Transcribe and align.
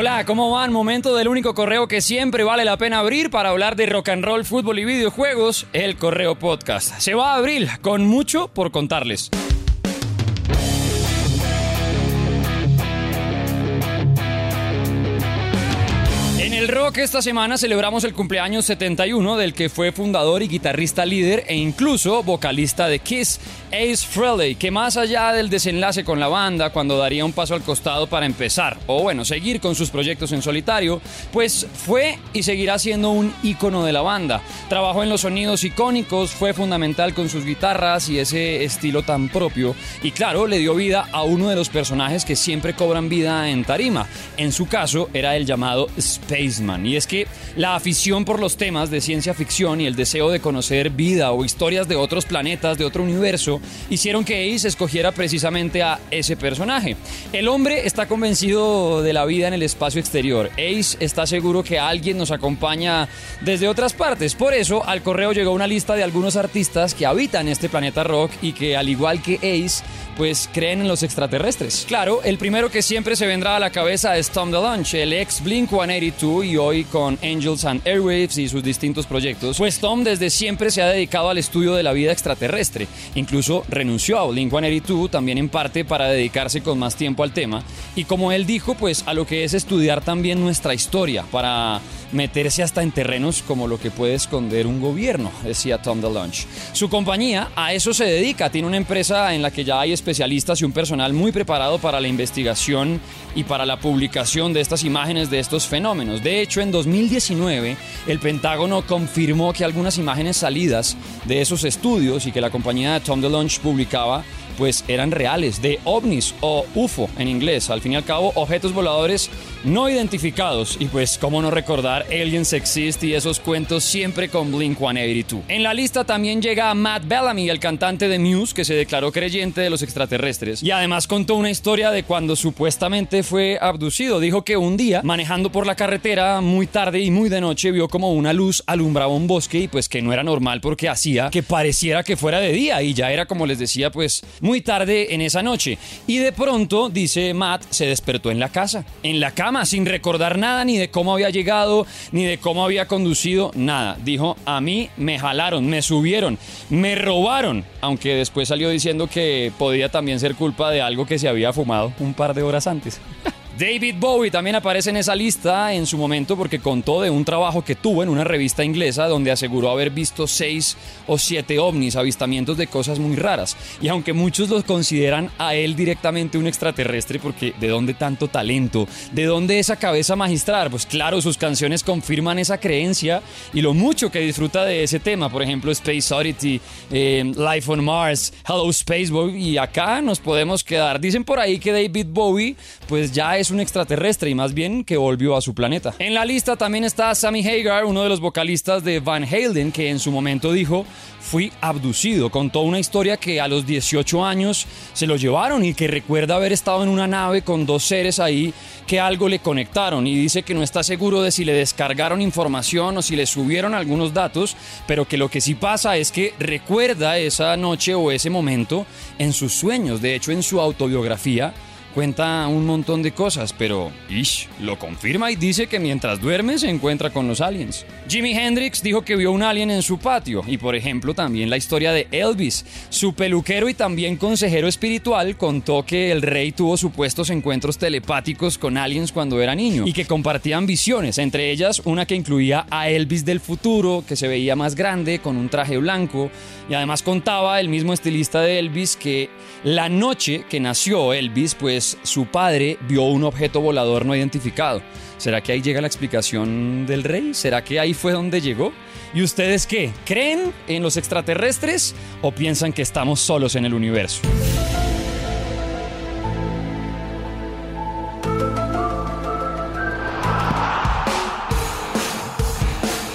Hola, 0.00 0.24
¿cómo 0.24 0.52
van? 0.52 0.72
Momento 0.72 1.16
del 1.16 1.26
único 1.26 1.54
correo 1.54 1.88
que 1.88 2.00
siempre 2.00 2.44
vale 2.44 2.64
la 2.64 2.76
pena 2.76 3.00
abrir 3.00 3.30
para 3.30 3.48
hablar 3.48 3.74
de 3.74 3.86
rock 3.86 4.10
and 4.10 4.24
roll, 4.24 4.44
fútbol 4.44 4.78
y 4.78 4.84
videojuegos, 4.84 5.66
el 5.72 5.96
Correo 5.96 6.36
Podcast. 6.36 7.00
Se 7.00 7.14
va 7.14 7.32
a 7.32 7.34
abrir 7.34 7.68
con 7.80 8.06
mucho 8.06 8.46
por 8.46 8.70
contarles. 8.70 9.28
Rock 16.88 16.98
esta 16.98 17.20
semana 17.20 17.58
celebramos 17.58 18.02
el 18.04 18.14
cumpleaños 18.14 18.64
71 18.64 19.36
del 19.36 19.52
que 19.52 19.68
fue 19.68 19.92
fundador 19.92 20.42
y 20.42 20.48
guitarrista 20.48 21.04
líder 21.04 21.44
e 21.46 21.54
incluso 21.54 22.22
vocalista 22.22 22.88
de 22.88 23.00
Kiss, 23.00 23.40
Ace 23.68 24.06
Frehley, 24.06 24.54
que 24.54 24.70
más 24.70 24.96
allá 24.96 25.34
del 25.34 25.50
desenlace 25.50 26.02
con 26.02 26.18
la 26.18 26.28
banda, 26.28 26.70
cuando 26.70 26.96
daría 26.96 27.26
un 27.26 27.34
paso 27.34 27.54
al 27.54 27.60
costado 27.60 28.06
para 28.06 28.24
empezar, 28.24 28.78
o 28.86 29.02
bueno, 29.02 29.26
seguir 29.26 29.60
con 29.60 29.74
sus 29.74 29.90
proyectos 29.90 30.32
en 30.32 30.40
solitario, 30.40 31.02
pues 31.30 31.66
fue 31.74 32.18
y 32.32 32.42
seguirá 32.42 32.78
siendo 32.78 33.10
un 33.10 33.34
ícono 33.42 33.84
de 33.84 33.92
la 33.92 34.00
banda. 34.00 34.40
Trabajó 34.70 35.02
en 35.02 35.10
los 35.10 35.20
sonidos 35.20 35.64
icónicos, 35.64 36.30
fue 36.30 36.54
fundamental 36.54 37.12
con 37.12 37.28
sus 37.28 37.44
guitarras 37.44 38.08
y 38.08 38.18
ese 38.18 38.64
estilo 38.64 39.02
tan 39.02 39.28
propio, 39.28 39.74
y 40.02 40.12
claro, 40.12 40.46
le 40.46 40.58
dio 40.58 40.74
vida 40.74 41.06
a 41.12 41.22
uno 41.22 41.50
de 41.50 41.56
los 41.56 41.68
personajes 41.68 42.24
que 42.24 42.34
siempre 42.34 42.72
cobran 42.72 43.10
vida 43.10 43.50
en 43.50 43.66
tarima. 43.66 44.06
En 44.38 44.52
su 44.52 44.66
caso, 44.66 45.10
era 45.12 45.36
el 45.36 45.44
llamado 45.44 45.88
Spaceman, 46.00 46.77
y 46.86 46.96
es 46.96 47.06
que 47.06 47.26
la 47.56 47.74
afición 47.74 48.24
por 48.24 48.40
los 48.40 48.56
temas 48.56 48.90
de 48.90 49.00
ciencia 49.00 49.34
ficción 49.34 49.80
y 49.80 49.86
el 49.86 49.96
deseo 49.96 50.30
de 50.30 50.40
conocer 50.40 50.90
vida 50.90 51.32
o 51.32 51.44
historias 51.44 51.88
de 51.88 51.96
otros 51.96 52.24
planetas, 52.24 52.78
de 52.78 52.84
otro 52.84 53.02
universo, 53.02 53.60
hicieron 53.90 54.24
que 54.24 54.54
Ace 54.54 54.68
escogiera 54.68 55.12
precisamente 55.12 55.82
a 55.82 55.98
ese 56.10 56.36
personaje. 56.36 56.96
El 57.32 57.48
hombre 57.48 57.86
está 57.86 58.06
convencido 58.06 59.02
de 59.02 59.12
la 59.12 59.24
vida 59.24 59.48
en 59.48 59.54
el 59.54 59.62
espacio 59.62 60.00
exterior. 60.00 60.50
Ace 60.52 60.96
está 61.00 61.26
seguro 61.26 61.62
que 61.62 61.78
alguien 61.78 62.18
nos 62.18 62.30
acompaña 62.30 63.08
desde 63.40 63.68
otras 63.68 63.92
partes. 63.92 64.34
Por 64.34 64.54
eso 64.54 64.84
al 64.86 65.02
correo 65.02 65.32
llegó 65.32 65.52
una 65.52 65.66
lista 65.66 65.94
de 65.94 66.02
algunos 66.02 66.36
artistas 66.36 66.94
que 66.94 67.06
habitan 67.06 67.48
este 67.48 67.68
planeta 67.68 68.04
rock 68.04 68.30
y 68.42 68.52
que 68.52 68.76
al 68.76 68.88
igual 68.88 69.22
que 69.22 69.36
Ace 69.36 69.84
pues 70.18 70.50
creen 70.52 70.80
en 70.80 70.88
los 70.88 71.04
extraterrestres. 71.04 71.84
Claro, 71.86 72.20
el 72.24 72.36
primero 72.36 72.70
que 72.70 72.82
siempre 72.82 73.16
se 73.16 73.26
vendrá 73.26 73.56
a 73.56 73.60
la 73.60 73.70
cabeza 73.70 74.18
es 74.18 74.30
Tom 74.30 74.50
DeLonge, 74.50 75.02
el 75.02 75.12
ex 75.12 75.42
Blink 75.42 75.70
182 75.70 76.44
y 76.44 76.56
hoy 76.56 76.84
con 76.84 77.16
Angels 77.22 77.64
and 77.64 77.86
Airwaves 77.86 78.36
y 78.36 78.48
sus 78.48 78.62
distintos 78.62 79.06
proyectos. 79.06 79.56
Pues 79.56 79.78
Tom 79.78 80.02
desde 80.02 80.28
siempre 80.28 80.72
se 80.72 80.82
ha 80.82 80.88
dedicado 80.88 81.30
al 81.30 81.38
estudio 81.38 81.74
de 81.74 81.84
la 81.84 81.92
vida 81.92 82.12
extraterrestre. 82.12 82.88
Incluso 83.14 83.64
renunció 83.68 84.18
a 84.18 84.26
Blink 84.26 84.50
182 84.50 85.10
también 85.10 85.38
en 85.38 85.48
parte 85.48 85.84
para 85.84 86.08
dedicarse 86.08 86.62
con 86.62 86.78
más 86.78 86.96
tiempo 86.96 87.22
al 87.22 87.32
tema. 87.32 87.62
Y 87.94 88.04
como 88.04 88.32
él 88.32 88.44
dijo, 88.44 88.74
pues 88.74 89.04
a 89.06 89.14
lo 89.14 89.24
que 89.24 89.44
es 89.44 89.54
estudiar 89.54 90.00
también 90.00 90.40
nuestra 90.40 90.74
historia 90.74 91.24
para 91.30 91.80
meterse 92.12 92.62
hasta 92.62 92.82
en 92.82 92.92
terrenos 92.92 93.42
como 93.42 93.66
lo 93.66 93.78
que 93.78 93.90
puede 93.90 94.14
esconder 94.14 94.66
un 94.66 94.80
gobierno, 94.80 95.30
decía 95.44 95.82
Tom 95.82 96.00
DeLonge. 96.00 96.46
Su 96.72 96.88
compañía 96.88 97.50
a 97.54 97.72
eso 97.72 97.92
se 97.92 98.04
dedica, 98.04 98.50
tiene 98.50 98.68
una 98.68 98.76
empresa 98.76 99.34
en 99.34 99.42
la 99.42 99.50
que 99.50 99.64
ya 99.64 99.80
hay 99.80 99.92
especialistas 99.92 100.60
y 100.60 100.64
un 100.64 100.72
personal 100.72 101.12
muy 101.12 101.32
preparado 101.32 101.78
para 101.78 102.00
la 102.00 102.08
investigación 102.08 103.00
y 103.34 103.44
para 103.44 103.66
la 103.66 103.78
publicación 103.78 104.52
de 104.52 104.60
estas 104.60 104.84
imágenes 104.84 105.30
de 105.30 105.38
estos 105.38 105.66
fenómenos. 105.66 106.22
De 106.22 106.40
hecho, 106.40 106.60
en 106.60 106.70
2019, 106.70 107.76
el 108.06 108.18
Pentágono 108.18 108.86
confirmó 108.86 109.52
que 109.52 109.64
algunas 109.64 109.98
imágenes 109.98 110.38
salidas 110.38 110.96
de 111.24 111.40
esos 111.40 111.64
estudios 111.64 112.26
y 112.26 112.32
que 112.32 112.40
la 112.40 112.50
compañía 112.50 112.94
de 112.94 113.00
Tom 113.00 113.20
DeLonge 113.20 113.60
publicaba 113.60 114.24
pues 114.58 114.84
eran 114.88 115.12
reales, 115.12 115.62
de 115.62 115.78
ovnis 115.84 116.34
o 116.40 116.66
UFO 116.74 117.08
en 117.16 117.28
inglés. 117.28 117.70
Al 117.70 117.80
fin 117.80 117.92
y 117.92 117.96
al 117.96 118.04
cabo, 118.04 118.32
objetos 118.34 118.74
voladores 118.74 119.30
no 119.64 119.88
identificados. 119.88 120.76
Y 120.78 120.86
pues, 120.86 121.18
cómo 121.18 121.42
no 121.42 121.50
recordar 121.50 122.06
Aliens 122.10 122.52
Exist 122.52 123.02
y 123.04 123.14
esos 123.14 123.40
cuentos 123.40 123.84
siempre 123.84 124.28
con 124.28 124.50
Blink 124.50 124.78
182. 124.78 125.44
En 125.48 125.62
la 125.62 125.74
lista 125.74 126.04
también 126.04 126.40
llega 126.40 126.74
Matt 126.74 127.06
Bellamy, 127.06 127.48
el 127.48 127.60
cantante 127.60 128.08
de 128.08 128.18
Muse, 128.18 128.54
que 128.54 128.64
se 128.64 128.74
declaró 128.74 129.12
creyente 129.12 129.60
de 129.60 129.70
los 129.70 129.82
extraterrestres. 129.82 130.62
Y 130.62 130.70
además 130.70 131.06
contó 131.06 131.34
una 131.34 131.50
historia 131.50 131.90
de 131.90 132.02
cuando 132.02 132.36
supuestamente 132.36 133.22
fue 133.22 133.58
abducido. 133.60 134.20
Dijo 134.20 134.42
que 134.42 134.56
un 134.56 134.76
día, 134.76 135.02
manejando 135.04 135.50
por 135.50 135.66
la 135.66 135.74
carretera 135.74 136.40
muy 136.40 136.66
tarde 136.66 137.00
y 137.00 137.10
muy 137.10 137.28
de 137.28 137.40
noche, 137.40 137.70
vio 137.70 137.88
como 137.88 138.12
una 138.12 138.32
luz 138.32 138.62
alumbraba 138.66 139.12
un 139.12 139.26
bosque 139.26 139.58
y 139.60 139.68
pues 139.68 139.88
que 139.88 140.02
no 140.02 140.12
era 140.12 140.22
normal 140.22 140.60
porque 140.60 140.88
hacía 140.88 141.30
que 141.30 141.42
pareciera 141.42 142.02
que 142.02 142.16
fuera 142.16 142.40
de 142.40 142.52
día. 142.52 142.82
Y 142.82 142.94
ya 142.94 143.10
era, 143.10 143.26
como 143.26 143.46
les 143.46 143.58
decía, 143.58 143.90
pues 143.90 144.22
muy 144.40 144.60
tarde 144.60 145.14
en 145.14 145.20
esa 145.20 145.42
noche. 145.42 145.78
Y 146.06 146.18
de 146.18 146.32
pronto, 146.32 146.88
dice 146.88 147.34
Matt, 147.34 147.64
se 147.70 147.86
despertó 147.86 148.30
en 148.30 148.38
la 148.38 148.50
casa, 148.50 148.84
en 149.02 149.20
la 149.20 149.32
sin 149.64 149.86
recordar 149.86 150.38
nada 150.38 150.64
ni 150.64 150.76
de 150.76 150.90
cómo 150.90 151.12
había 151.12 151.30
llegado, 151.30 151.86
ni 152.12 152.24
de 152.24 152.38
cómo 152.38 152.64
había 152.64 152.86
conducido, 152.86 153.50
nada. 153.54 153.96
Dijo, 154.04 154.36
a 154.44 154.60
mí 154.60 154.90
me 154.96 155.18
jalaron, 155.18 155.66
me 155.66 155.82
subieron, 155.82 156.38
me 156.70 156.94
robaron. 156.94 157.64
Aunque 157.80 158.14
después 158.14 158.48
salió 158.48 158.68
diciendo 158.70 159.08
que 159.08 159.50
podía 159.58 159.88
también 159.88 160.20
ser 160.20 160.34
culpa 160.34 160.70
de 160.70 160.82
algo 160.82 161.06
que 161.06 161.18
se 161.18 161.28
había 161.28 161.52
fumado 161.52 161.92
un 161.98 162.14
par 162.14 162.34
de 162.34 162.42
horas 162.42 162.66
antes. 162.66 163.00
David 163.58 163.96
Bowie 163.98 164.30
también 164.30 164.54
aparece 164.54 164.90
en 164.90 164.98
esa 164.98 165.16
lista 165.16 165.74
en 165.74 165.84
su 165.84 165.98
momento 165.98 166.36
porque 166.36 166.60
contó 166.60 167.02
de 167.02 167.10
un 167.10 167.24
trabajo 167.24 167.64
que 167.64 167.74
tuvo 167.74 168.04
en 168.04 168.08
una 168.08 168.22
revista 168.22 168.62
inglesa 168.62 169.08
donde 169.08 169.32
aseguró 169.32 169.70
haber 169.70 169.90
visto 169.90 170.28
seis 170.28 170.76
o 171.08 171.18
siete 171.18 171.58
ovnis, 171.58 171.96
avistamientos 171.96 172.56
de 172.56 172.68
cosas 172.68 173.00
muy 173.00 173.16
raras. 173.16 173.56
Y 173.82 173.88
aunque 173.88 174.12
muchos 174.12 174.48
los 174.48 174.62
consideran 174.62 175.32
a 175.38 175.56
él 175.56 175.74
directamente 175.74 176.38
un 176.38 176.46
extraterrestre 176.46 177.18
porque 177.18 177.52
¿de 177.58 177.66
dónde 177.66 177.94
tanto 177.94 178.28
talento? 178.28 178.86
¿De 179.10 179.24
dónde 179.24 179.58
esa 179.58 179.74
cabeza 179.74 180.14
magistral? 180.14 180.70
Pues 180.70 180.86
claro, 180.86 181.20
sus 181.20 181.36
canciones 181.36 181.82
confirman 181.82 182.38
esa 182.38 182.58
creencia 182.58 183.22
y 183.52 183.60
lo 183.60 183.74
mucho 183.74 184.12
que 184.12 184.20
disfruta 184.20 184.64
de 184.64 184.84
ese 184.84 185.00
tema. 185.00 185.30
Por 185.30 185.42
ejemplo, 185.42 185.72
Space 185.72 186.14
Oddity, 186.14 186.60
eh, 186.92 187.24
Life 187.24 187.72
on 187.72 187.84
Mars, 187.84 188.32
Hello 188.48 188.70
Space 188.70 189.10
Boy 189.10 189.34
y 189.34 189.58
acá 189.58 190.00
nos 190.00 190.20
podemos 190.20 190.62
quedar. 190.62 191.00
Dicen 191.00 191.24
por 191.24 191.40
ahí 191.40 191.58
que 191.58 191.72
David 191.72 192.06
Bowie 192.08 192.54
pues 192.86 193.10
ya 193.10 193.36
es 193.36 193.47
un 193.50 193.60
extraterrestre 193.60 194.30
y 194.30 194.34
más 194.34 194.54
bien 194.54 194.84
que 194.84 194.96
volvió 194.96 195.36
a 195.36 195.40
su 195.40 195.54
planeta. 195.54 195.94
En 195.98 196.14
la 196.14 196.24
lista 196.24 196.56
también 196.56 196.84
está 196.84 197.14
Sammy 197.14 197.46
Hagar, 197.46 197.84
uno 197.84 198.02
de 198.02 198.08
los 198.08 198.20
vocalistas 198.20 198.84
de 198.84 199.00
Van 199.00 199.24
Halen, 199.24 199.72
que 199.72 199.90
en 199.90 199.98
su 199.98 200.10
momento 200.10 200.52
dijo, 200.52 200.84
fui 201.20 201.52
abducido. 201.60 202.30
Contó 202.30 202.60
una 202.60 202.78
historia 202.78 203.16
que 203.16 203.40
a 203.40 203.48
los 203.48 203.66
18 203.66 204.24
años 204.24 204.66
se 204.94 205.06
lo 205.06 205.16
llevaron 205.16 205.64
y 205.64 205.74
que 205.74 205.86
recuerda 205.86 206.36
haber 206.36 206.52
estado 206.52 206.82
en 206.82 206.88
una 206.88 207.06
nave 207.06 207.42
con 207.42 207.66
dos 207.66 207.84
seres 207.84 208.18
ahí 208.18 208.52
que 208.86 208.98
algo 208.98 209.28
le 209.28 209.40
conectaron 209.40 210.06
y 210.06 210.16
dice 210.16 210.42
que 210.42 210.54
no 210.54 210.62
está 210.62 210.82
seguro 210.82 211.20
de 211.20 211.30
si 211.30 211.44
le 211.44 211.52
descargaron 211.52 212.22
información 212.22 212.96
o 212.96 213.02
si 213.02 213.16
le 213.16 213.26
subieron 213.26 213.74
algunos 213.74 214.14
datos, 214.14 214.56
pero 214.86 215.06
que 215.06 215.18
lo 215.18 215.28
que 215.28 215.42
sí 215.42 215.54
pasa 215.54 215.98
es 215.98 216.10
que 216.10 216.32
recuerda 216.38 217.18
esa 217.18 217.56
noche 217.58 217.94
o 217.94 218.10
ese 218.10 218.30
momento 218.30 218.86
en 219.18 219.34
sus 219.34 219.52
sueños. 219.52 220.00
De 220.00 220.14
hecho, 220.14 220.32
en 220.32 220.42
su 220.42 220.60
autobiografía, 220.60 221.52
cuenta 221.94 222.46
un 222.46 222.66
montón 222.66 223.02
de 223.02 223.12
cosas, 223.12 223.52
pero 223.52 223.90
ish, 224.08 224.48
lo 224.60 224.78
confirma 224.78 225.30
y 225.30 225.36
dice 225.36 225.66
que 225.66 225.78
mientras 225.78 226.20
duerme 226.20 226.58
se 226.58 226.68
encuentra 226.68 227.10
con 227.10 227.28
los 227.28 227.40
aliens. 227.40 227.84
Jimi 228.08 228.32
Hendrix 228.32 228.82
dijo 228.82 229.02
que 229.02 229.16
vio 229.16 229.32
un 229.32 229.42
alien 229.42 229.70
en 229.70 229.82
su 229.82 229.98
patio 229.98 230.42
y 230.46 230.58
por 230.58 230.74
ejemplo 230.74 231.14
también 231.14 231.50
la 231.50 231.56
historia 231.56 231.92
de 231.92 232.08
Elvis. 232.10 232.64
Su 232.90 233.14
peluquero 233.14 233.68
y 233.68 233.74
también 233.74 234.16
consejero 234.16 234.68
espiritual 234.68 235.36
contó 235.36 235.84
que 235.84 236.12
el 236.12 236.22
rey 236.22 236.52
tuvo 236.52 236.76
supuestos 236.76 237.30
encuentros 237.30 237.78
telepáticos 237.78 238.58
con 238.58 238.76
aliens 238.76 239.12
cuando 239.12 239.40
era 239.40 239.54
niño 239.54 239.84
y 239.86 239.92
que 239.92 240.06
compartían 240.06 240.66
visiones, 240.66 241.18
entre 241.18 241.50
ellas 241.50 241.82
una 241.84 242.06
que 242.06 242.14
incluía 242.14 242.66
a 242.70 242.88
Elvis 242.88 243.24
del 243.24 243.40
futuro, 243.40 244.04
que 244.06 244.16
se 244.16 244.28
veía 244.28 244.56
más 244.56 244.74
grande 244.74 245.18
con 245.18 245.36
un 245.36 245.48
traje 245.48 245.76
blanco 245.78 246.30
y 246.68 246.74
además 246.74 247.02
contaba 247.02 247.60
el 247.60 247.68
mismo 247.68 247.92
estilista 247.92 248.40
de 248.40 248.58
Elvis 248.58 248.96
que 248.96 249.30
la 249.64 249.88
noche 249.88 250.44
que 250.48 250.60
nació 250.60 251.12
Elvis 251.12 251.54
pues 251.54 251.77
su 251.80 252.26
padre 252.26 252.78
vio 252.88 253.02
un 253.02 253.24
objeto 253.24 253.60
volador 253.60 254.06
no 254.06 254.14
identificado. 254.14 254.82
¿Será 255.18 255.42
que 255.42 255.52
ahí 255.52 255.62
llega 255.62 255.80
la 255.80 255.86
explicación 255.86 256.86
del 256.86 257.04
rey? 257.04 257.34
¿Será 257.34 257.64
que 257.64 257.80
ahí 257.80 257.94
fue 257.94 258.12
donde 258.12 258.40
llegó? 258.40 258.72
¿Y 259.14 259.22
ustedes 259.22 259.66
qué? 259.66 259.90
¿Creen 260.04 260.52
en 260.68 260.82
los 260.82 260.96
extraterrestres 260.96 261.94
o 262.22 262.32
piensan 262.32 262.72
que 262.72 262.82
estamos 262.82 263.20
solos 263.20 263.56
en 263.56 263.64
el 263.64 263.74
universo? 263.74 264.20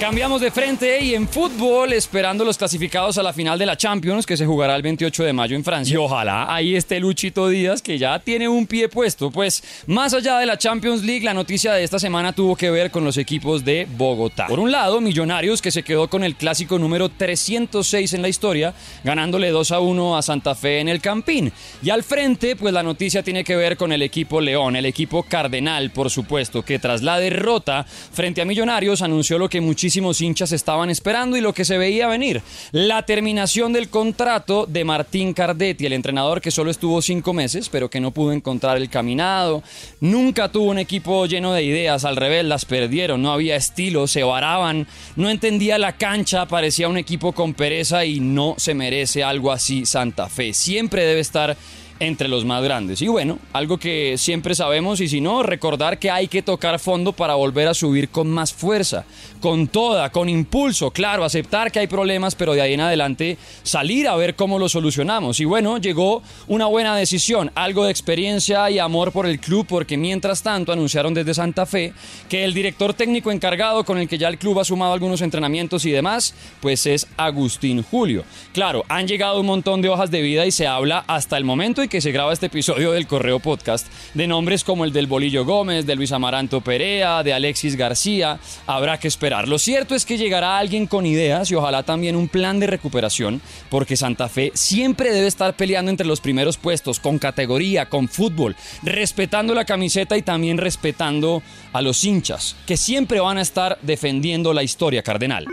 Cambiamos 0.04 0.42
de 0.42 0.52
frente 0.52 1.02
y 1.02 1.16
en 1.16 1.30
fútbol 1.30 1.94
esperando 1.94 2.44
los 2.44 2.58
clasificados 2.58 3.18
a 3.18 3.24
la 3.24 3.32
final 3.32 3.58
de 3.58 3.66
la 3.66 3.78
Champions 3.78 4.26
que 4.26 4.36
se 4.36 4.46
jugará 4.46 4.76
el 4.76 4.82
28 4.82 5.24
de 5.24 5.32
mayo 5.32 5.56
en 5.56 5.64
Francia. 5.64 5.94
Y 5.94 5.96
ojalá 5.96 6.54
ahí 6.54 6.76
esté 6.76 7.00
Luchito 7.00 7.48
Díaz 7.48 7.82
que 7.82 7.98
ya 7.98 8.20
tiene 8.20 8.50
un 8.50 8.68
pie 8.68 8.90
puesto. 8.90 9.32
Pues 9.32 9.64
más 9.88 10.14
allá 10.14 10.40
de 10.40 10.46
la 10.46 10.58
Champions 10.58 11.04
League, 11.04 11.24
la 11.24 11.34
noticia 11.34 11.72
de 11.72 11.86
esta 11.86 12.00
semana 12.00 12.34
tuvo 12.34 12.58
que 12.58 12.70
ver 12.70 12.92
con 12.92 13.06
los 13.06 13.16
equipos 13.16 13.64
de 13.64 13.88
Bogotá. 13.96 14.48
Por 14.48 14.60
un 14.60 14.74
lado, 14.74 15.00
Millonarios 15.00 15.62
que 15.62 15.72
se 15.72 15.84
quedó 15.84 16.10
con 16.10 16.26
el 16.26 16.36
clásico 16.36 16.78
número 16.78 17.08
306 17.08 18.12
en 18.12 18.22
la 18.22 18.28
historia, 18.28 18.74
ganándole 19.06 19.52
2 19.52 19.72
a 19.72 19.80
1 19.80 20.18
a 20.18 20.22
Santa 20.22 20.54
Fe 20.54 20.82
en 20.82 20.90
el 20.90 21.00
Campín. 21.00 21.54
Y 21.82 21.92
al 21.92 22.04
frente, 22.04 22.58
pues 22.58 22.74
la 22.74 22.84
noticia 22.84 23.24
tiene 23.24 23.46
que 23.46 23.56
ver 23.56 23.78
con 23.78 23.94
el 23.94 24.02
equipo 24.02 24.42
León, 24.42 24.76
el 24.76 24.86
equipo 24.86 25.24
Cardenal, 25.24 25.92
por 25.92 26.10
supuesto, 26.10 26.62
que 26.62 26.78
tras 26.78 27.04
la 27.04 27.20
derrota 27.20 27.86
frente 27.86 28.42
a 28.42 28.46
Millonarios 28.46 29.02
anunció 29.02 29.40
lo 29.40 29.48
que 29.48 29.62
muchísimo 29.62 29.93
hinchas 29.96 30.52
estaban 30.52 30.90
esperando 30.90 31.38
y 31.38 31.42
lo 31.42 31.54
que 31.54 31.66
se 31.66 31.78
veía 31.78 32.08
venir, 32.08 32.42
la 32.72 33.06
terminación 33.06 33.74
del 33.74 33.90
contrato 33.90 34.66
de 34.66 34.84
Martín 34.84 35.34
Cardetti, 35.34 35.86
el 35.86 35.94
entrenador 35.94 36.42
que 36.42 36.52
solo 36.52 36.72
estuvo 36.72 37.02
cinco 37.02 37.34
meses, 37.34 37.70
pero 37.70 37.90
que 37.90 38.00
no 38.00 38.12
pudo 38.12 38.32
encontrar 38.32 38.78
el 38.78 38.90
caminado, 38.90 39.64
nunca 40.00 40.50
tuvo 40.50 40.72
un 40.72 40.80
equipo 40.80 41.26
lleno 41.26 41.54
de 41.54 41.64
ideas, 41.64 42.06
al 42.06 42.16
revés, 42.16 42.46
las 42.46 42.66
perdieron, 42.66 43.22
no 43.22 43.32
había 43.32 43.56
estilo, 43.56 44.08
se 44.08 44.24
varaban, 44.24 44.88
no 45.16 45.30
entendía 45.30 45.78
la 45.78 45.98
cancha, 45.98 46.48
parecía 46.48 46.88
un 46.88 46.98
equipo 46.98 47.34
con 47.34 47.54
pereza 47.54 48.06
y 48.06 48.20
no 48.20 48.56
se 48.58 48.74
merece 48.74 49.24
algo 49.24 49.52
así 49.52 49.86
Santa 49.86 50.30
Fe, 50.30 50.54
siempre 50.54 51.06
debe 51.06 51.22
estar 51.22 51.56
entre 52.00 52.28
los 52.28 52.46
más 52.46 52.64
grandes. 52.64 53.02
Y 53.02 53.08
bueno, 53.08 53.40
algo 53.54 53.78
que 53.78 54.18
siempre 54.18 54.56
sabemos 54.56 55.00
y 55.02 55.08
si 55.08 55.22
no, 55.22 55.44
recordar 55.44 56.00
que 56.00 56.12
hay 56.12 56.28
que 56.28 56.42
tocar 56.42 56.80
fondo 56.80 57.14
para 57.14 57.36
volver 57.36 57.68
a 57.68 57.74
subir 57.74 58.10
con 58.10 58.30
más 58.30 58.54
fuerza, 58.54 59.06
con 59.40 59.68
toda, 59.68 60.10
con 60.10 60.30
impulso, 60.30 60.92
claro, 60.92 61.24
aceptar 61.24 61.72
que 61.72 61.80
hay 61.80 61.88
problemas, 61.88 62.36
pero 62.36 62.54
de 62.54 62.62
ahí 62.62 62.74
en 62.74 62.82
adelante 62.82 63.38
salir 63.64 64.08
a 64.08 64.16
ver 64.16 64.36
cómo 64.36 64.60
lo 64.60 64.70
solucionamos. 64.70 65.40
Y 65.40 65.46
bueno, 65.46 65.78
llegó 65.78 66.24
una 66.48 66.66
buena 66.66 66.96
decisión, 66.96 67.52
algo 67.56 67.86
de 67.86 67.92
experiencia 67.92 68.70
y 68.70 68.80
amor 68.80 69.12
por 69.12 69.26
el 69.26 69.40
club, 69.40 69.66
porque 69.68 69.98
mientras 69.98 70.44
tanto 70.44 70.72
anunciaron 70.72 71.14
desde 71.14 71.34
Santa 71.34 71.66
Fe 71.66 71.94
que 72.30 72.44
el 72.44 72.54
director 72.54 72.94
técnico 72.94 73.32
encargado 73.32 73.84
con 73.84 73.98
el 73.98 74.08
que 74.08 74.18
ya 74.18 74.28
el 74.28 74.38
club 74.38 74.60
ha 74.60 74.66
sumado 74.66 74.94
algunos 74.94 75.22
entrenamientos 75.22 75.86
y 75.86 75.92
demás, 75.92 76.34
pues 76.60 76.86
es 76.86 77.08
Agustín 77.18 77.84
Julio. 77.84 78.24
Claro, 78.54 78.84
han 78.90 79.08
llegado 79.08 79.40
un 79.40 79.46
montón 79.46 79.82
de 79.82 79.90
hojas 79.90 80.12
de 80.12 80.22
vida 80.22 80.46
y 80.46 80.52
se 80.52 80.68
habla 80.68 81.04
hasta 81.08 81.38
el 81.38 81.44
momento 81.44 81.83
que 81.90 82.02
se 82.02 82.12
graba 82.12 82.34
este 82.34 82.46
episodio 82.46 82.92
del 82.92 83.08
Correo 83.08 83.40
Podcast 83.40 83.88
de 84.14 84.28
nombres 84.28 84.64
como 84.64 84.86
el 84.86 84.94
del 84.94 85.08
Bolillo 85.08 85.44
Gómez, 85.46 85.86
de 85.86 85.96
Luis 85.96 86.12
Amaranto 86.12 86.62
Perea, 86.62 87.24
de 87.24 87.34
Alexis 87.34 87.76
García. 87.76 88.40
Habrá 88.68 89.00
que 89.00 89.08
esperar. 89.08 89.48
Lo 89.48 89.60
cierto 89.60 89.96
es 89.96 90.06
que 90.06 90.18
llegará 90.18 90.58
alguien 90.58 90.88
con 90.88 91.06
ideas 91.06 91.52
y 91.52 91.56
ojalá 91.56 91.84
también 91.84 92.16
un 92.16 92.28
plan 92.28 92.60
de 92.60 92.68
recuperación, 92.68 93.42
porque 93.70 93.98
Santa 93.98 94.30
Fe 94.30 94.52
siempre 94.54 95.12
debe 95.12 95.28
estar 95.28 95.56
peleando 95.56 95.92
entre 95.92 96.08
los 96.08 96.22
primeros 96.22 96.58
puestos, 96.58 97.00
con 97.00 97.20
categoría, 97.20 97.90
con 97.90 98.08
fútbol, 98.08 98.56
respetando 98.82 99.54
la 99.54 99.66
camiseta 99.66 100.18
y 100.18 100.22
también 100.22 100.58
respetando 100.58 101.44
a 101.74 101.82
los 101.82 102.04
hinchas, 102.04 102.56
que 102.66 102.78
siempre 102.78 103.20
van 103.20 103.38
a 103.38 103.42
estar 103.42 103.78
defendiendo 103.82 104.54
la 104.54 104.64
historia 104.64 105.04
cardenal. 105.04 105.46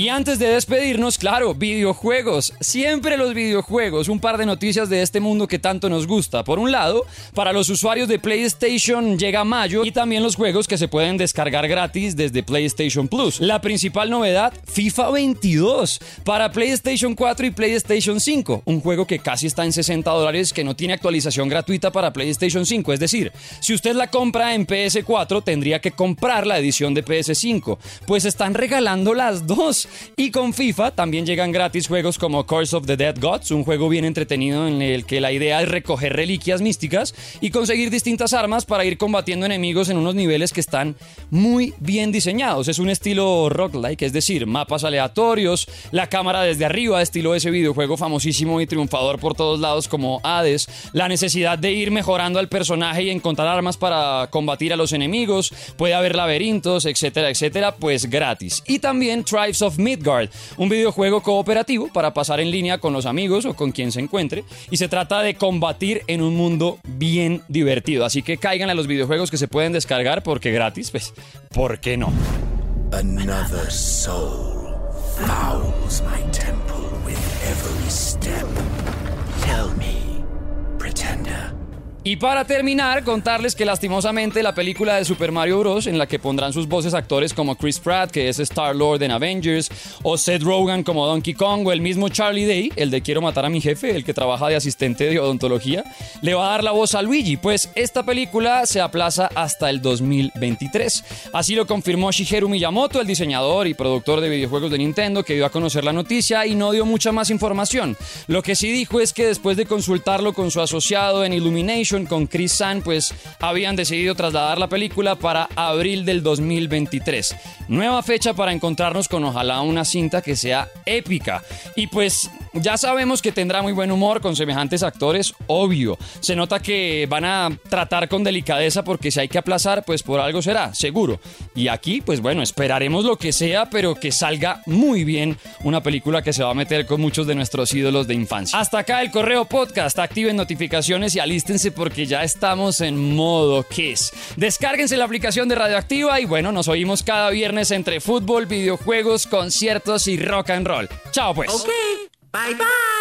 Y 0.00 0.08
antes 0.08 0.38
de 0.38 0.46
despedirnos, 0.46 1.18
claro, 1.18 1.54
videojuegos. 1.54 2.54
Siempre 2.58 3.18
los 3.18 3.34
videojuegos. 3.34 4.08
Un 4.08 4.18
par 4.18 4.38
de 4.38 4.46
noticias 4.46 4.88
de 4.88 5.02
este 5.02 5.20
mundo 5.20 5.46
que 5.46 5.58
tanto 5.58 5.90
nos 5.90 6.06
gusta. 6.06 6.42
Por 6.42 6.58
un 6.58 6.72
lado, 6.72 7.04
para 7.34 7.52
los 7.52 7.68
usuarios 7.68 8.08
de 8.08 8.18
PlayStation 8.18 9.18
llega 9.18 9.44
mayo 9.44 9.84
y 9.84 9.92
también 9.92 10.22
los 10.22 10.36
juegos 10.36 10.66
que 10.66 10.78
se 10.78 10.88
pueden 10.88 11.18
descargar 11.18 11.68
gratis 11.68 12.16
desde 12.16 12.42
PlayStation 12.42 13.08
Plus. 13.08 13.40
La 13.40 13.60
principal 13.60 14.08
novedad, 14.08 14.54
FIFA 14.72 15.10
22 15.10 16.00
para 16.24 16.50
PlayStation 16.50 17.14
4 17.14 17.48
y 17.48 17.50
PlayStation 17.50 18.20
5. 18.20 18.62
Un 18.64 18.80
juego 18.80 19.06
que 19.06 19.18
casi 19.18 19.48
está 19.48 19.66
en 19.66 19.74
60 19.74 20.10
dólares 20.10 20.54
que 20.54 20.64
no 20.64 20.74
tiene 20.74 20.94
actualización 20.94 21.46
gratuita 21.50 21.92
para 21.92 22.10
PlayStation 22.10 22.64
5. 22.64 22.94
Es 22.94 23.00
decir, 23.00 23.32
si 23.60 23.74
usted 23.74 23.94
la 23.94 24.06
compra 24.06 24.54
en 24.54 24.66
PS4 24.66 25.44
tendría 25.44 25.78
que 25.82 25.90
comprar 25.90 26.46
la 26.46 26.56
edición 26.56 26.94
de 26.94 27.04
PS5. 27.04 27.76
Pues 28.06 28.24
están 28.24 28.54
regalando 28.54 29.12
las 29.12 29.46
dos. 29.46 29.88
Y 30.16 30.30
con 30.30 30.52
FIFA 30.52 30.92
también 30.92 31.26
llegan 31.26 31.52
gratis 31.52 31.88
juegos 31.88 32.18
como 32.18 32.46
Curse 32.46 32.76
of 32.76 32.86
the 32.86 32.96
Dead 32.96 33.16
Gods, 33.18 33.50
un 33.50 33.64
juego 33.64 33.88
bien 33.88 34.04
entretenido 34.04 34.66
en 34.66 34.82
el 34.82 35.04
que 35.06 35.20
la 35.20 35.32
idea 35.32 35.62
es 35.62 35.68
recoger 35.68 36.14
reliquias 36.14 36.60
místicas 36.60 37.14
y 37.40 37.50
conseguir 37.50 37.90
distintas 37.90 38.32
armas 38.32 38.64
para 38.64 38.84
ir 38.84 38.98
combatiendo 38.98 39.46
enemigos 39.46 39.88
en 39.88 39.96
unos 39.96 40.14
niveles 40.14 40.52
que 40.52 40.60
están 40.60 40.96
muy 41.30 41.74
bien 41.78 42.12
diseñados. 42.12 42.68
Es 42.68 42.78
un 42.78 42.90
estilo 42.90 43.48
roguelike, 43.48 44.02
es 44.02 44.12
decir, 44.12 44.46
mapas 44.46 44.84
aleatorios, 44.84 45.68
la 45.90 46.08
cámara 46.08 46.42
desde 46.42 46.64
arriba, 46.64 47.02
estilo 47.02 47.34
ese 47.34 47.50
videojuego 47.50 47.96
famosísimo 47.96 48.60
y 48.60 48.66
triunfador 48.66 49.18
por 49.18 49.34
todos 49.34 49.60
lados 49.60 49.88
como 49.88 50.20
Hades, 50.22 50.68
la 50.92 51.08
necesidad 51.08 51.58
de 51.58 51.72
ir 51.72 51.90
mejorando 51.90 52.38
al 52.38 52.48
personaje 52.48 53.04
y 53.04 53.10
encontrar 53.10 53.48
armas 53.48 53.76
para 53.76 54.28
combatir 54.30 54.72
a 54.72 54.76
los 54.76 54.92
enemigos, 54.92 55.52
puede 55.76 55.94
haber 55.94 56.14
laberintos, 56.14 56.86
etcétera, 56.86 57.30
etcétera, 57.30 57.76
pues 57.76 58.08
gratis. 58.08 58.62
Y 58.66 58.78
también 58.78 59.24
Tribes 59.24 59.62
of 59.62 59.78
Midgard, 59.82 60.28
un 60.56 60.68
videojuego 60.68 61.22
cooperativo 61.22 61.88
para 61.92 62.14
pasar 62.14 62.40
en 62.40 62.50
línea 62.50 62.78
con 62.78 62.92
los 62.92 63.06
amigos 63.06 63.44
o 63.44 63.54
con 63.54 63.72
quien 63.72 63.92
se 63.92 64.00
encuentre 64.00 64.44
y 64.70 64.76
se 64.76 64.88
trata 64.88 65.22
de 65.22 65.34
combatir 65.34 66.02
en 66.06 66.22
un 66.22 66.36
mundo 66.36 66.78
bien 66.84 67.42
divertido. 67.48 68.04
Así 68.04 68.22
que 68.22 68.38
caigan 68.38 68.70
a 68.70 68.74
los 68.74 68.86
videojuegos 68.86 69.30
que 69.30 69.38
se 69.38 69.48
pueden 69.48 69.72
descargar 69.72 70.22
porque 70.22 70.52
gratis, 70.52 70.90
pues, 70.90 71.12
¿por 71.52 71.80
qué 71.80 71.96
no? 71.96 72.12
Another 72.92 73.70
soul 73.70 74.74
fouls 75.26 76.02
my 76.02 76.20
temple 76.32 76.90
with 77.04 77.18
every 77.44 77.90
step. 77.90 78.46
Tell 79.42 79.70
me, 79.76 80.24
pretender. 80.78 81.59
Y 82.02 82.16
para 82.16 82.46
terminar, 82.46 83.04
contarles 83.04 83.54
que 83.54 83.66
lastimosamente 83.66 84.42
la 84.42 84.54
película 84.54 84.96
de 84.96 85.04
Super 85.04 85.32
Mario 85.32 85.58
Bros., 85.58 85.86
en 85.86 85.98
la 85.98 86.06
que 86.06 86.18
pondrán 86.18 86.54
sus 86.54 86.66
voces 86.66 86.94
actores 86.94 87.34
como 87.34 87.56
Chris 87.56 87.78
Pratt, 87.78 88.10
que 88.10 88.30
es 88.30 88.38
Star-Lord 88.38 89.02
en 89.02 89.10
Avengers, 89.10 89.68
o 90.02 90.16
Seth 90.16 90.42
Rogen 90.42 90.82
como 90.82 91.06
Donkey 91.06 91.34
Kong, 91.34 91.66
o 91.66 91.72
el 91.72 91.82
mismo 91.82 92.08
Charlie 92.08 92.46
Day, 92.46 92.72
el 92.76 92.90
de 92.90 93.02
Quiero 93.02 93.20
matar 93.20 93.44
a 93.44 93.50
mi 93.50 93.60
jefe, 93.60 93.94
el 93.94 94.02
que 94.02 94.14
trabaja 94.14 94.48
de 94.48 94.56
asistente 94.56 95.10
de 95.10 95.20
odontología, 95.20 95.84
le 96.22 96.32
va 96.32 96.46
a 96.46 96.50
dar 96.52 96.64
la 96.64 96.70
voz 96.70 96.94
a 96.94 97.02
Luigi, 97.02 97.36
pues 97.36 97.68
esta 97.74 98.02
película 98.02 98.64
se 98.64 98.80
aplaza 98.80 99.28
hasta 99.34 99.68
el 99.68 99.82
2023. 99.82 101.04
Así 101.34 101.54
lo 101.54 101.66
confirmó 101.66 102.12
Shigeru 102.12 102.48
Miyamoto, 102.48 102.98
el 103.02 103.06
diseñador 103.06 103.66
y 103.66 103.74
productor 103.74 104.22
de 104.22 104.30
videojuegos 104.30 104.70
de 104.70 104.78
Nintendo, 104.78 105.22
que 105.22 105.34
dio 105.34 105.44
a 105.44 105.50
conocer 105.50 105.84
la 105.84 105.92
noticia 105.92 106.46
y 106.46 106.54
no 106.54 106.72
dio 106.72 106.86
mucha 106.86 107.12
más 107.12 107.28
información. 107.28 107.94
Lo 108.26 108.42
que 108.42 108.56
sí 108.56 108.72
dijo 108.72 109.02
es 109.02 109.12
que 109.12 109.26
después 109.26 109.58
de 109.58 109.66
consultarlo 109.66 110.32
con 110.32 110.50
su 110.50 110.62
asociado 110.62 111.26
en 111.26 111.34
Illumination, 111.34 111.89
con 112.08 112.26
Chris 112.26 112.52
San, 112.52 112.82
pues 112.82 113.12
habían 113.40 113.74
decidido 113.74 114.14
trasladar 114.14 114.58
la 114.58 114.68
película 114.68 115.16
para 115.16 115.48
abril 115.56 116.04
del 116.04 116.22
2023. 116.22 117.36
Nueva 117.68 118.02
fecha 118.02 118.32
para 118.32 118.52
encontrarnos 118.52 119.08
con 119.08 119.24
ojalá 119.24 119.60
una 119.62 119.84
cinta 119.84 120.22
que 120.22 120.36
sea 120.36 120.68
épica. 120.86 121.42
Y 121.74 121.88
pues 121.88 122.30
ya 122.52 122.76
sabemos 122.76 123.22
que 123.22 123.32
tendrá 123.32 123.62
muy 123.62 123.72
buen 123.72 123.90
humor 123.90 124.20
con 124.20 124.36
semejantes 124.36 124.82
actores, 124.82 125.34
obvio. 125.46 125.98
Se 126.20 126.36
nota 126.36 126.60
que 126.60 127.06
van 127.08 127.24
a 127.24 127.50
tratar 127.68 128.08
con 128.08 128.24
delicadeza 128.24 128.82
porque 128.82 129.10
si 129.10 129.20
hay 129.20 129.28
que 129.28 129.38
aplazar, 129.38 129.84
pues 129.84 130.02
por 130.02 130.20
algo 130.20 130.42
será, 130.42 130.74
seguro. 130.74 131.20
Y 131.54 131.68
aquí, 131.68 132.00
pues 132.00 132.20
bueno, 132.20 132.42
esperaremos 132.42 133.04
lo 133.04 133.16
que 133.16 133.32
sea, 133.32 133.70
pero 133.70 133.94
que 133.94 134.12
salga 134.12 134.62
muy 134.66 135.04
bien 135.04 135.36
una 135.64 135.82
película 135.82 136.22
que 136.22 136.32
se 136.32 136.42
va 136.42 136.50
a 136.50 136.54
meter 136.54 136.86
con 136.86 137.00
muchos 137.00 137.26
de 137.26 137.34
nuestros 137.34 137.72
ídolos 137.74 138.06
de 138.06 138.14
infancia. 138.14 138.58
Hasta 138.58 138.78
acá 138.78 139.02
el 139.02 139.10
correo 139.10 139.44
podcast, 139.44 139.98
activen 139.98 140.36
notificaciones 140.36 141.14
y 141.14 141.20
alístense 141.20 141.70
porque 141.70 142.06
ya 142.06 142.22
estamos 142.22 142.80
en 142.80 143.14
modo 143.14 143.62
Kiss. 143.64 144.12
Descárguense 144.36 144.96
la 144.96 145.04
aplicación 145.04 145.48
de 145.48 145.54
Radioactiva 145.54 146.20
y 146.20 146.24
bueno, 146.24 146.52
nos 146.52 146.68
oímos 146.68 147.02
cada 147.02 147.30
viernes 147.30 147.70
entre 147.70 148.00
fútbol, 148.00 148.46
videojuegos, 148.46 149.26
conciertos 149.26 150.06
y 150.08 150.16
rock 150.16 150.50
and 150.50 150.66
roll. 150.66 150.88
Chao 151.12 151.34
pues. 151.34 151.50
Bye 152.32 152.54
bye. 152.54 152.99